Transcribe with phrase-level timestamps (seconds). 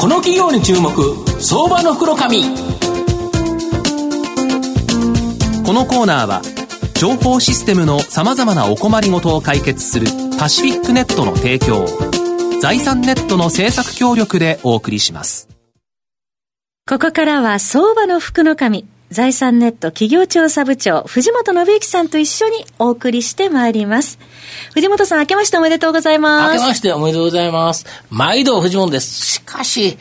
[0.00, 0.90] この企業に注目
[1.42, 2.40] 相場の袋紙。
[5.62, 6.40] このコーナーは
[6.94, 10.06] 情報システムのさまざまなお困りごとを解決する
[10.38, 11.84] パシフィックネットの提供
[12.62, 15.50] 財産ネットの政策協力でお送りします。
[16.88, 24.20] ここからは相場の福の神財産ネット企業調査部長、藤本信之さんと一緒にお送りしてまいります。
[24.74, 26.54] 藤本さん、明けましておめでとうございます。
[26.54, 27.86] 明けましておめでとうございます。
[28.08, 29.26] 毎度藤本です。
[29.26, 29.98] しかし、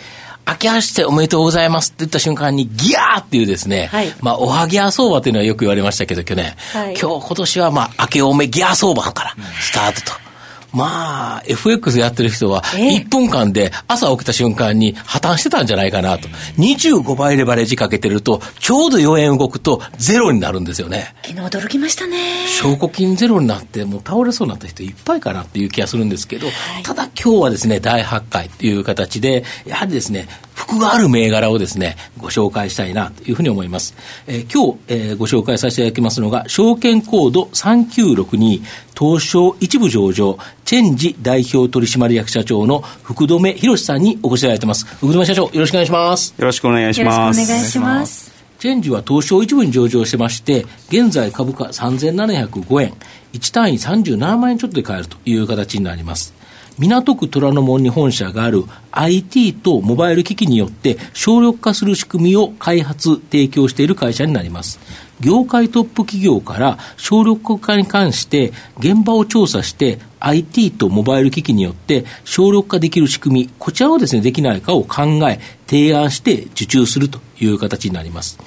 [0.47, 6.53] 明けましておめでとうございますって言った瞬間にギャーっていうですね、はい、まあ、おはぎゃ相場っていうのはよく言われましたけど、去年。
[6.73, 10.28] はい、今日、今年はまあ、明けおめギャー相場からスタートと。
[10.71, 16.27] まあ、FX やってる人は、1分間で朝起きた瞬間に破綻してたんじゃないかなと。
[16.57, 21.15] 25倍レバレッジかけてると、ちょうど4円動くとゼロになるんですよね。
[21.23, 22.47] 昨日驚きましたね。
[22.47, 30.27] 証拠金ゼロになって、もう倒れそうになった人いっぱいかなっていう気がするんですけど、はい、ただ今日はですね、大発会っていう形で、やはりですね、
[30.69, 33.95] 服がある銘柄をですね、ご紹介したいなというふうに思います。
[34.27, 38.61] えー、今日、えー、ご紹介させていただきますのが、証券コード3962、
[38.97, 44.85] 東証一部上場、チェンジ代表取締役社長の福留博さんにお越しいただいてます。
[44.85, 46.35] 福留社長、よろしくお願いします。
[46.37, 47.39] よろしくお願いします。
[47.39, 48.39] よろしくお願いします。
[48.59, 52.93] チェンジは東証一部に上場してまして、現在株価3705円、
[53.33, 56.38] 1単位37万円ちょっとで買えるという形になります。
[56.79, 64.79] 港区虎ノ門に本社がある IT とモバイル機器によって省力化する仕組みを開発、提供している会社になります。
[65.19, 78.39] 業界トップ企業から省力化に関して現場を調査して IT とモバイル機器によって省力化できる仕組み、こちらをですね、できないかを考え、提案して受注するという形になります。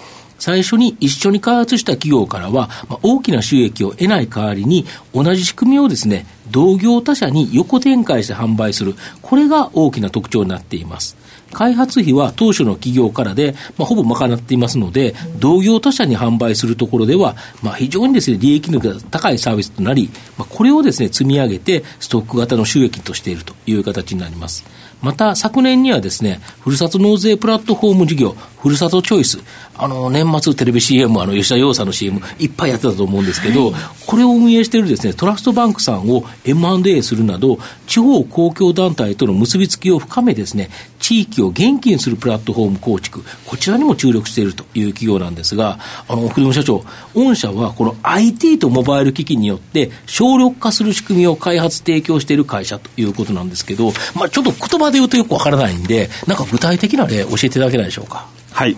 [0.42, 4.84] 最初に一緒に開発した企業からは、まあ、大きな収益を得ない代わりに、
[5.14, 8.96] 同じ仕組みをですね、同業他社に横展開して販売する。
[9.22, 11.16] これが大きな特徴になっています。
[11.52, 24.64] 開発費は当初の企業からで、まあ、ほぼ賄っていますので、同業他社に販売するところでは、まあ、非常にですね、利益力が高いサービスとなり、まあ、これをですね、積み上げて、ストック型の収益としているという形になります。
[25.02, 29.40] また、昨年にはですね、ふるさと納税プラットフォーム事業、ふるさとチョイス、
[29.76, 37.58] あの、年末テレビ CM、あの、吉田洋さんの CM、いっぱいやってたと思うんですけど、はい、これを運営しているですね、トラストバンクさんを M&A するなど、
[37.88, 46.84] 地方公共団体との結びつきを深めですね、地域を元気にするプラットフォーム構築、こちらにも注力しているという企業なんですが、あの、福留社長、
[47.14, 58.26] 御社はこの IT とモバイル機器によって、省力化する仕組みを開発、提供している会社ということなんですけど、まあ、ちょっと言葉で言うとよくわからないんで、なんか具体的な例教えていただけないでしょうか？
[58.52, 58.76] はい。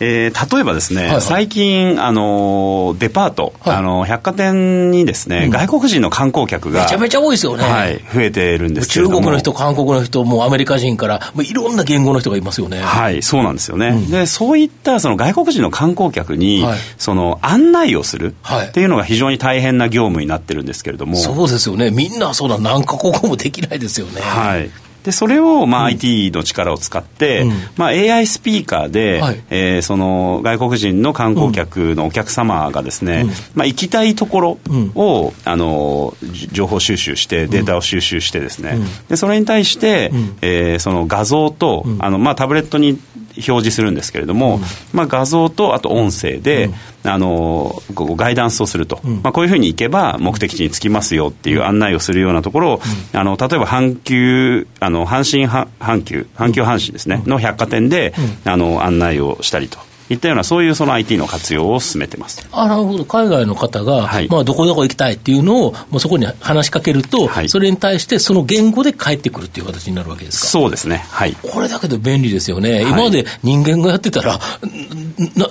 [0.00, 12.80] えー、例えばですね、はいはい、最近、あのデパート、はい、あの百貨店にですね、うん、外国人の観光客がめちゃめちゃ多いですよね、はい、増えてるんですけど中国の人、韓国の人、もうアメリカ人から、もういろんな言語の人がいますよね。
[12.80, 13.88] はい、そうなんですよね。
[13.88, 18.34] うん、で、そういったその外国人の観光客に、はい、その案内をする
[18.68, 24.20] っていうのが非常に大変な業務になってるんですけれども、そうですよね、みんなそうだ、何カ国語もできないですよね。
[24.20, 24.70] はい
[25.04, 34.58] でそれを、まあ、IT の力を使って、うん、まあ、AI スピーカーで、はい、えー、その外国人の観光客のお客様がですね、うん、まあ、行きたいところ
[34.94, 36.14] を、うん、あの
[36.52, 38.78] 情報収集してデータを収集してですね、
[39.08, 42.98] でそれに対して、うん、えー、その画像と、あのまあ、タブレットに
[43.46, 44.60] 表示するんですけれども、
[44.92, 46.70] まあ、画像とあと音声で、
[47.04, 52.80] あのガイダンスをすると、まあ、こういうふうにいけば目的地に着きますよっていう案内をするようなところを、
[53.12, 58.12] あの例えば阪急あの阪神阪急阪急阪神ですね、の百貨店で、
[58.44, 59.87] あの案内をしたりと。
[60.10, 62.46] いったような、そういうその IT の活用を進めてます。
[62.52, 70.46] あなるほど、海外の方が、はい、まあ、どこどこ行きたいっていうのを、もうそこに話しかけると、はい、それに対してその言語で返ってくるっていう形になるわけですか？
[70.48, 74.40] そうですね、はい、これだけで便利ですよね、今まで人間がやってたら、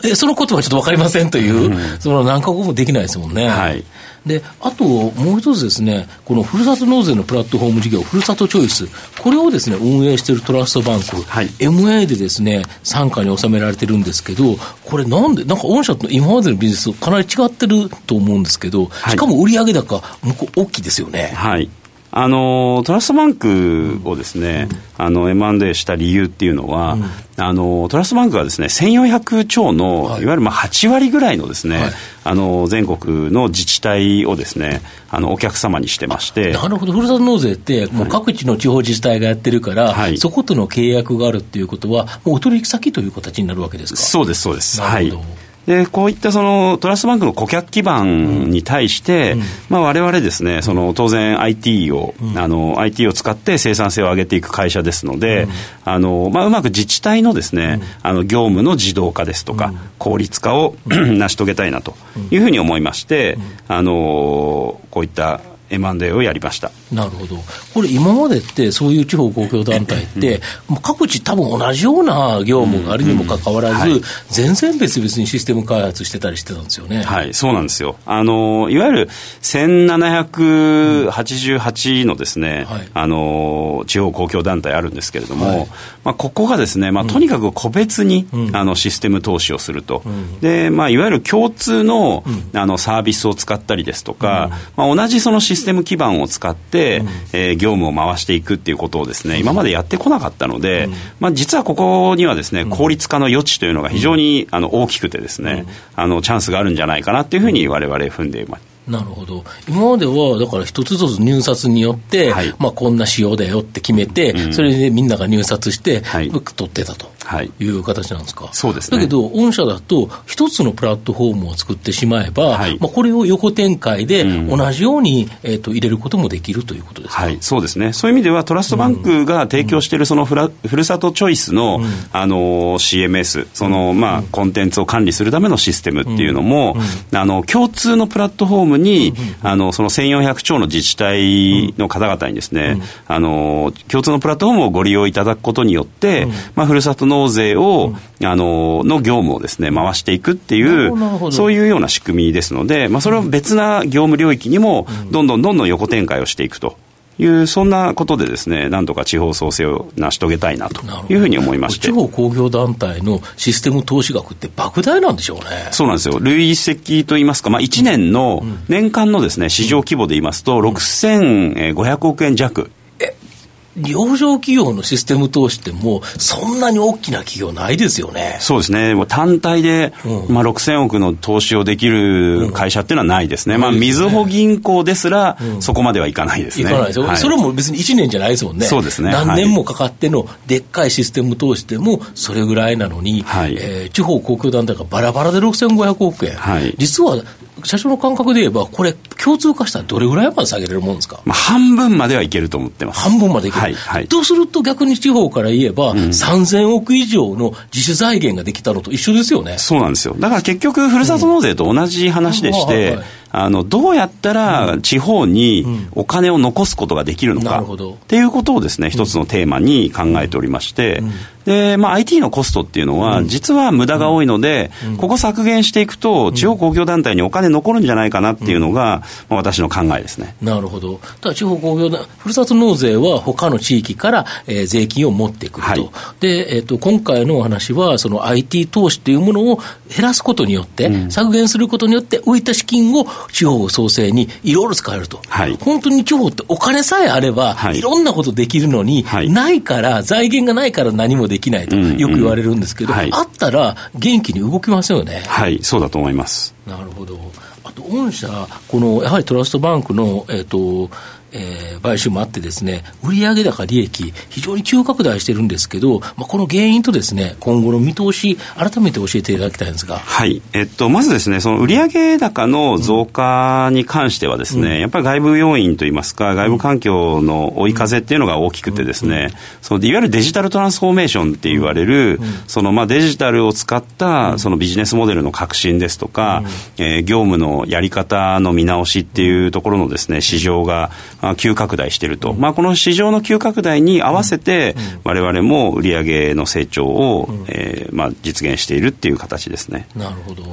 [0.03, 3.47] えその言葉ちょっと分かりませんという、うん、その何か国もできないですもんね。
[3.47, 3.83] はい
[4.27, 8.87] であともう一つですね、このふるさと納税のプラットフォーム事業、ふるさとチョイス、
[9.21, 21.31] これをですね運営しているトラストバンク、はい、MA でですね傘下に収められてるんですけど、これなんで、なんか御社と今までのビジネス、かなり違ってると思うんですけど、しかも売上高、向こう、大きいですよね。
[21.35, 21.69] はい
[22.19, 27.03] あのトラストバンクをですね、うん、あの M&A した理由っていうのは、うん、
[27.37, 31.91] あのトラストバンクがですね1400兆の、はい、いわゆるまあ8割ぐらいのですね、はい、
[32.23, 34.81] あの全国の自治体をですね
[35.11, 36.53] あのお客様にしてまして。
[36.53, 36.91] なるほど。
[36.91, 44.01] ふるさと納税ってもう各地の地方自治体がやってるから、はい、そことの契約があるっていうことはもうお取引先という形になるわけですか？
[44.01, 44.81] そうですそうです。
[44.81, 45.13] はい
[45.67, 49.41] でこういったそのトラストバンクの顧客基盤に対して、うん。
[49.69, 55.51] まあ、我々ですねその当然 IT を、うん、あの IT を使って生産性を上げていく会社ですので、うん、
[55.83, 61.95] あのまあ、うまく自治体のですね、あの業務の自動化ですとか、効率化を 成し遂げたいなと
[62.31, 63.37] いうふうに思いまして、
[63.67, 66.71] あのこういった M&A をやりました。
[66.91, 67.37] なるほど、
[67.73, 70.41] これ、今までって、そういう地方公共団体って、
[70.81, 77.03] 各地、多分同じような業務があるにもかかわらず、はい、全然別々にシステム開発してたりしてたんですよね。
[77.03, 77.95] はい、そうなんですよ。
[78.05, 79.09] あのいわゆる
[79.41, 85.67] 1788のですね、はい、あの地方公共団体あるんですけれども、はい、
[86.03, 92.23] まあ、ここがですね、まあ、とにかく個別に、うん、あのシステム投資をすると、うん、でまあ、いわゆる共通の,、
[92.53, 105.65] あのサービスを使ったりですとか、まあ、同じそのシステム基盤を使って、うん、えー、業務を回していくっていうことをですね今までやってこなかったので、うん、まあ、実はここにはですね効率化の余地というのが非常にあの大きくてですね、
[105.95, 108.77] あのチャンスがあるんじゃないかなっていうふうに我々踏んでいます。
[108.87, 117.11] なるほど、今まではだから一つずつ入札によって、はい、まあ、こんな仕様だよって決めて、うん、それでみんなが入札して、はい、取ってたと
[117.43, 117.51] い。
[117.65, 136.77] う形なんですか、そうです、ね、だけど、御社だと、一つのプラットフォームを作ってしまえば、はい、まあ、これを横展開で同じように、えーと、入れることもできるということですか、はい、そうですね、そういう意味では、トラストバンクが提供しているそのふら、ふるさとチョイスの、うん、あの CMS、その、まあ、コンテンツを管理するためのシステムっていうのも、
[137.13, 147.93] あの共通のプラットフォームに、あのその1400兆の自治体の方々にですね、あの共通のプラットフォームをご利用いただくことによって、まあ、ふるさと納税を、
[148.23, 156.77] あのの業務をですね回していくっていうそういうような仕組みですので、まあ、それを別な業務領域にもどんどんどんどん横展開をしていくと。
[157.19, 161.87] いうそんなことでですねなんとか地方創生を成し遂げたいなというふうに思いまして。
[161.87, 165.69] 地方工業団体のシステム投資額って莫大なんでしょうね。
[165.71, 166.19] そうなんですよ。
[166.19, 172.69] 累積といいますか、まあ、1年の年間のですね市場規模で言いますと6500億円弱
[173.77, 178.37] 上場企業のシステム投資ってもう、そんなに大きな企業ないですよね。
[178.39, 178.95] そうですね。
[179.07, 183.55] 単体で、うん、まあ、6000億の投資をできる会社っていうのはないですね。
[183.55, 186.63] うん、まあ、みずほ銀行ですら、そこまではいかないですね。
[186.63, 187.17] いかないですよ、はい。
[187.17, 188.65] それも別に1年じゃないですもんね。
[188.65, 189.11] そうですね。
[189.11, 196.35] 何年もかかってのでっかいシステム投資でも、それぐらいなのに、はい、えー、地方公共団体がバラバラで6500億円。
[196.35, 197.21] はい、実は
[197.63, 202.99] 社長の感覚で言えば、これ、共通化したらどれぐらいまで下げれるもんですか、まあ、半分まではいけると思ってます。
[202.99, 203.61] 半分までいける。
[203.61, 209.57] はいはい、とすると、逆に地方から言えば、うん、3000億以上の自主財源ができたのと一緒ですよね。
[209.57, 210.15] そうなんですよ。
[210.17, 212.99] だから結局、ふるさと納税と同じ話でして、
[213.43, 221.03] あのどうやったら地方にお金を残すことができるのか、っていうことをですね、一つのテーマに考えておりまして、
[221.47, 230.35] で、まあ、IT のコストっていうのは、実は無駄が多いので、ここ削減していくと、地方公共団体にお金残るんじゃないかなっていうのが、まあ、私の考えですね。
[230.41, 230.99] なるほど。
[231.21, 235.71] ただ、地方公共団、ふるさと納税は他の地域から、えー、税金を持ってくると。
[235.71, 235.89] はい、
[236.19, 239.61] で、えっ、ー、と、今回のお話は、その IT 投資っていうものを
[239.95, 245.21] 減らすことによって、うん、削減することによって、浮いた資金を地方創生にいろいろ使えると。
[245.27, 255.23] はい、本当に地方ってお金さえあれば、はい、いろんなことできるのに、はい、ないから、財源がないから何もできないとよく言われるんですけど、うんうんはい、あったら元気に動きますよね。
[255.27, 256.53] はい、そうだと思います。
[256.65, 257.19] なるほど。
[257.63, 258.27] あと、御社、
[258.67, 260.89] この、やはりトラストバンクの、えっ、ー、と、
[261.37, 269.97] えー、買収もあってですね、売上高利益、非常に急拡大してるんですけど、まあ、この原因とですね、今後の見通し、改めて教えていただきたいんですが。
[269.97, 270.41] はい。
[270.53, 279.29] えっと、まずですね、その売上高の増加に関してはですね、うん、やっぱり外部要因といいますか、外部環境の追い風っていうのが大きくてですね、
[279.61, 286.43] そのいわゆるデジタルトランスフォーメーションって言われる、そのまあデジタルを使ったそのビジネスモデルの革新ですとか、
[286.77, 290.91] えー、業務のやり方の見直しっていうところのですね、市場が
[291.35, 299.87] 急拡大していると、まあ、この市場の急拡大に合わせて、われわれも売上の成長を、えーまあ、実現しているっていう形ですね。
[299.95, 300.43] なるほど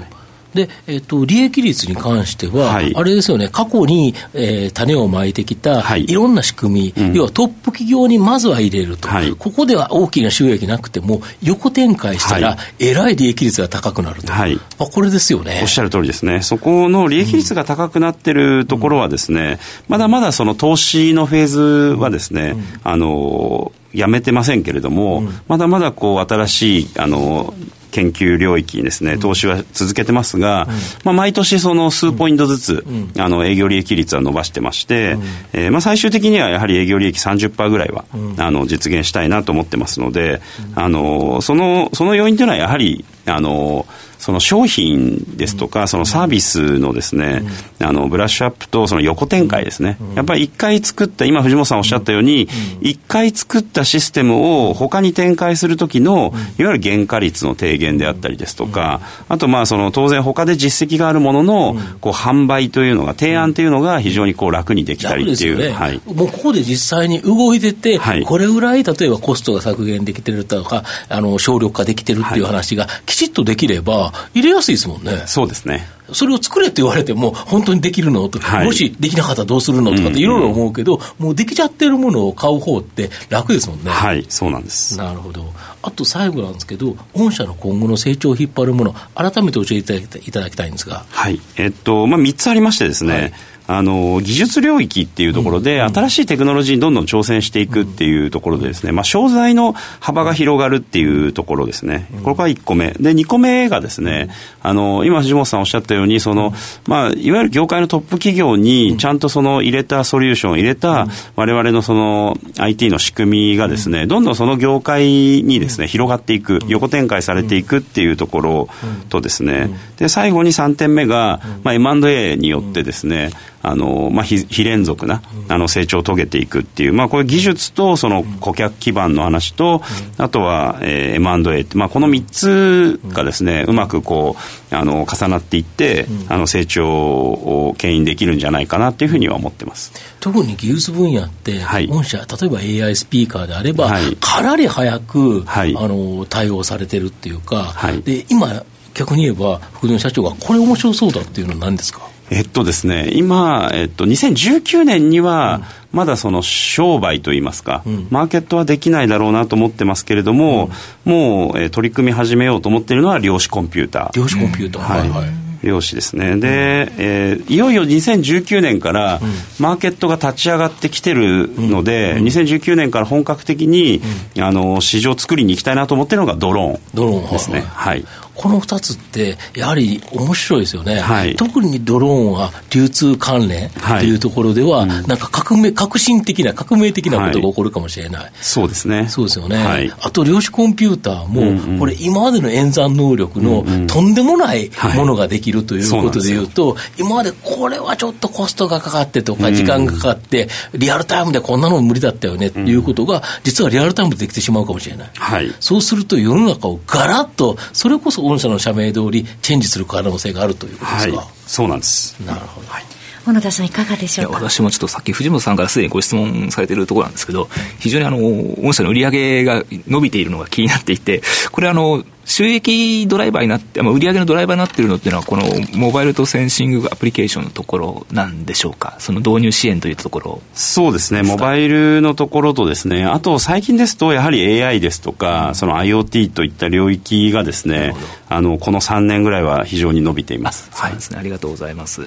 [0.54, 15.60] で、えっ、ー、と、利益率に関しては、はい、あれですよね、過去に、えー、種をまいてきた、はい、いろんな仕組み、うん、要はトップ企業にまずは入れると、はい、ここでは大きな収益なくても、横展開したら、えらい利益率が高くなると、はい、あこれですよね。
[15.62, 16.42] おっしゃる通りですね。
[16.42, 19.58] そこの利益率が高くなってるところはですね、
[19.88, 21.60] うん、まだまだその投資のフェーズ
[21.98, 27.54] はですね、うん、あの、やめてませんけれども、まだまだこう新しいあの
[27.94, 30.66] 研究領域にですね、投資は続けてますが、
[31.04, 32.86] まあ、毎年その数ポイントずつ、
[33.16, 35.16] あの、営業利益率は伸ばしてまして、
[35.52, 38.04] えー、まあ、最終的にはやはり営業利益30%ぐらいは、
[38.38, 40.42] あの、実現したいなと思ってますので、
[40.74, 43.86] あの、その、その要因というのはやはり、あの、
[44.24, 47.42] その商品ですとか、そのサービスのですね、
[47.78, 49.98] あの、ブラッシュアップとその横展開ですね。
[50.14, 52.48] やっぱり一回作った、今藤本さんおっしゃったように、
[52.80, 65.58] 一回作ったシステムを他に展開するときの、いわゆる原価率の低減であったりですとか、あとまあその当然他で実績があるものの、こう販売というのが、提案というのが非常にこう楽にできたりっていう。
[65.58, 75.24] ね、はい、もうここで実際に動いてて、はい、これぐらい例えばコストが削減できてるとか、あの省力化できてるっていう話がきちっとできれば、入れやすいですもんね。
[75.26, 75.86] そうですね。
[76.12, 78.28] それを作れって言われても、本当にできるの？
[78.28, 79.94] とか、はい、もしできなかったらどうするの？
[79.94, 83.90] とかっていろいろ思うけど、うんうん、もうできちゃってるものを買う方って楽ですもんね。
[83.90, 84.98] はい、そうなんです。
[84.98, 85.50] なるほど。
[85.82, 91.04] あと最後なんですけど、御社の今後の成長を引っ張るもの、改めて教えていただきたいんですが。
[91.10, 91.40] はい。
[91.56, 93.32] えっと、まあ、3つありましてですね、はい
[93.66, 102.06] あの技術領域っていうところで、新しいテクノロジーにどんどん挑戦していくっていうところでですね、まあ、商材の幅が広がるっていうところですね。
[102.22, 102.90] これが1個目。
[102.92, 104.28] で、2個目がですね、
[104.62, 106.52] あの、今藤本さんおっしゃったように、その、
[106.86, 111.06] まあ、いわゆる業界のトップ企業にちゃんとその入れたソリューション、入れた
[111.36, 118.68] 我々のその IT の仕組みがですね、どんどんその業界にですね、広がっていく、横展開されていくっていうところ
[119.08, 123.30] とですね、で、最後に3点目が、まあ、M&A によってですね、
[123.64, 129.82] あの、まあ、非非連続なあの成長を遂げていくっていう、まあ、これ技術とその顧客基盤の話と、
[130.18, 134.36] あとは、えー、M&A って、まあ、この3つがですね、うまくこ
[134.70, 139.92] うあの重なっていって、あの成長を牽引できるんじゃないかなっていうふうには思ってます。
[140.20, 148.62] 特に技術分野って、はい、御社、例えば AI スピーカーであれば、はい、かなり早く、はい、あの対応されてるっていうか、はい、で今、
[148.94, 152.13] 逆に言えば、福田社長がこれ面白そうだっていうのは何ですか？
[152.30, 155.62] えっとですね、今、えっと、2019年には、
[155.92, 160.70] まだその商売といいますか、うん、マーケットはできないだろうなと思ってますけれども、
[161.06, 164.16] うん、もう、えー、取り組み始めようと思っているのは量子コンピューター。
[164.16, 166.36] 量子コンピューター、はい、はい量子ですね。
[166.36, 169.20] で、えー、いよいよ2019年から
[169.58, 174.02] マーケットが立ち上がってきてるので、うん、2019年から本格的に、
[174.36, 177.30] うん、あの市場作りに行きたいなと思ってるのがドローンドローン。
[177.32, 177.62] ですね。
[177.62, 178.04] はい。
[178.34, 184.14] この2つって、やはり面白いですよね、はい、特にドローンは流通関連とい。
[184.14, 189.08] うところでは、はい、なんか革命革新的な、革命的なことが起こるかもしれない、はい、そうですね。
[189.08, 205.10] そうですよね、はい、あと量子コンピューターも、うんうん、これ、今までの演算能力のとんでもないものができるということでいうと、今までこれはちょっとコストがかかってとか、時間がかかって、リアルタイムでこんなの無理だったよねっていうことが、実はリアルタイムでできてしまうかもしれない。
[205.14, 211.16] はい、そうすると世の中をガラッと、それこそ御社の社名通り、チェンジする可能性があるということですか？
[211.16, 212.18] はい、そうなんです。
[212.24, 212.68] なるほど。
[212.68, 212.84] はい
[213.24, 214.38] 小野田さんいかがでしょうか？
[214.38, 230.42] 私もちょっとさっき藤本さんからすでにご質問されているところなんですけど、非常にあの、御社の売り上げが伸びているのが気になっていて、これあの、収益ドライバーになって、売り上げのドライバーになっているのっていうのは、このモバイルとセンシングアプリケーションのところなんでしょうか、その導入支援というところ。
[230.54, 237.94] そうですね、モバイルのところとですね、あと最近ですと、やはり AI ですとか、うん、その IoT といった領域がですね、
[238.28, 240.70] あのこの3年ぐらいは非常に伸びています。
[240.72, 242.02] そうですね、はい、ありがとうございます。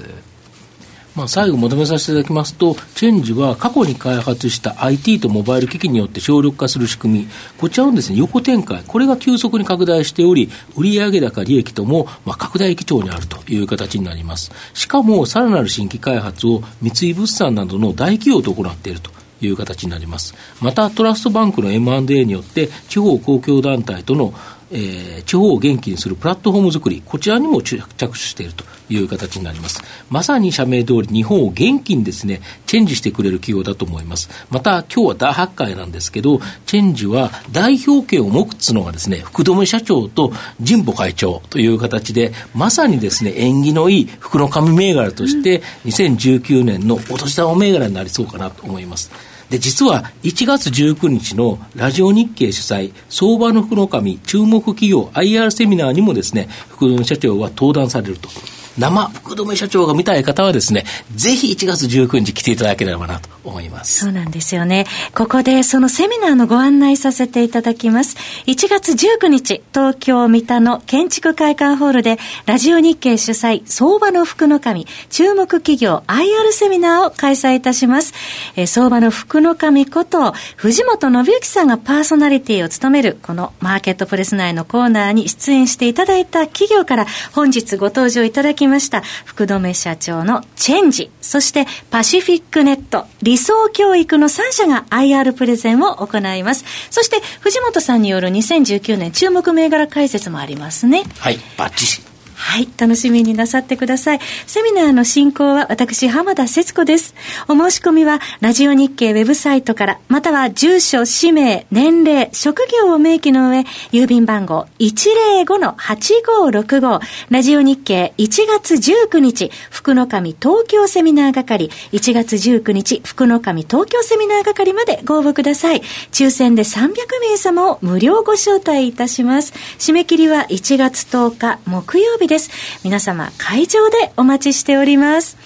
[1.17, 14.51] まあ、最後まとめさせていただきますと、チェンジは過去に開発した IT とモバイル機器によって省力化する仕組み、こちらのですね、横展開、これが急速に拡大しており、売上高利益とも、まあ、拡大基調にあるという形になります。
[14.75, 19.09] しかも、さらなる新規開発を三井物産などの大企業と行っていると。
[19.39, 20.33] いう形になります。
[20.61, 24.33] また、トラストバンクの M&A によって、地方公共団体との
[24.71, 29.81] えー、地方を元気にするプラットフォーム作り、こちらにも着手しているという形になります。
[30.09, 34.29] まさに社名通り日本を元気にですね、チェンジしてくれる企業だと思います。
[34.49, 40.31] また、今日は大発会なんですけど、チェンジは代表権を持つのがですね、福留社長と
[40.65, 49.11] 神保会長という形で、まさにですね、縁起のいい福の神銘柄として、2019年のお年玉銘柄になりそうかなと思います。
[49.49, 58.29] で、実は1月19日のラジオ日経主催、相場の福の神注目企業 IR セミナーにもですね、福留社長は登壇されると。
[58.77, 64.05] 生福留社長が見たい方はですね、ぜひ1月19日来ていただければなと思います。
[64.05, 64.85] そうなんですよね。
[65.15, 68.17] ここでそのセミナーのご案内させていただきます。
[68.45, 78.13] 1月19日、東京三田の建築会館ホールで、ラジオ日経主催、相場の福の神、注目企業 IR セミナーを開催いたします。
[78.55, 96.65] えー、相場の福の神こと、藤本信之さんがパーソナリティを務める、このマーケットプレス内のコーナーに出演していただいた企業から、本日ご登場いただききました、福留社長のチェンジ、そしてパシフィックネット、理想教育の3社が IR プレゼンを行います。
[96.91, 101.03] そして、藤本さんによる2019年注目銘柄解説もありますね。
[101.19, 102.06] はい、バッチ。
[102.39, 104.19] はい、楽しみになさってください。
[104.45, 107.15] セミナーの進行は私、浜田節子です。
[107.47, 116.99] お申し込みは、ラジオ日経ウェブサイトから、または住所、氏名、年齢、職業を明記の上、郵便番号105-8565、
[117.31, 125.81] ラジオ日経1月19日、福の神東京セミナー係、1月19日、福の神東京セミナー係までご応募ください。
[126.11, 126.89] 抽選で300
[127.19, 129.53] 名様を無料ご招待いたします。
[129.79, 132.51] 締め切りは1月10日木曜日です。
[132.83, 135.37] 皆様、会場でお待ちしております。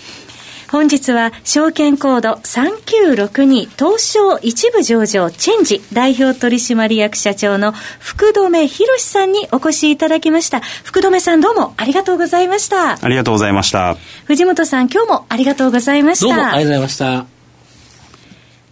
[0.72, 10.62] 本日は証券コード3962東証一部上場チェンジ代表取締役社長の福留博さんにお越しいただきました。
[10.62, 13.04] 福留さんどうもありがとうございました。
[13.04, 13.98] ありがとうございました。
[14.26, 16.28] 藤本さん今日もありがとうございました。
[16.28, 17.31] どうもありがとうございました。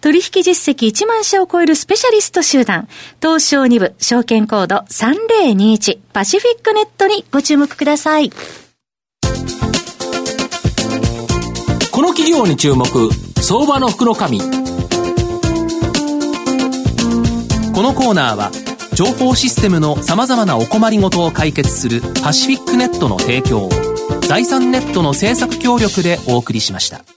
[0.00, 2.88] 取引実績1万社を超えるスペシャリスト集団、
[3.20, 8.30] 東証2部証券コード3021パシフィックネットにご注目ください。
[11.96, 12.86] この企業に注目、
[13.40, 14.38] 相場の福の神。
[14.38, 14.46] こ
[17.82, 18.50] のコーナーは、
[18.94, 23.70] 情報システムの様々なお困りごとを解決するパシフィックネットの提供を、
[24.28, 27.15] 財産ネットの政策協力でお送りしました。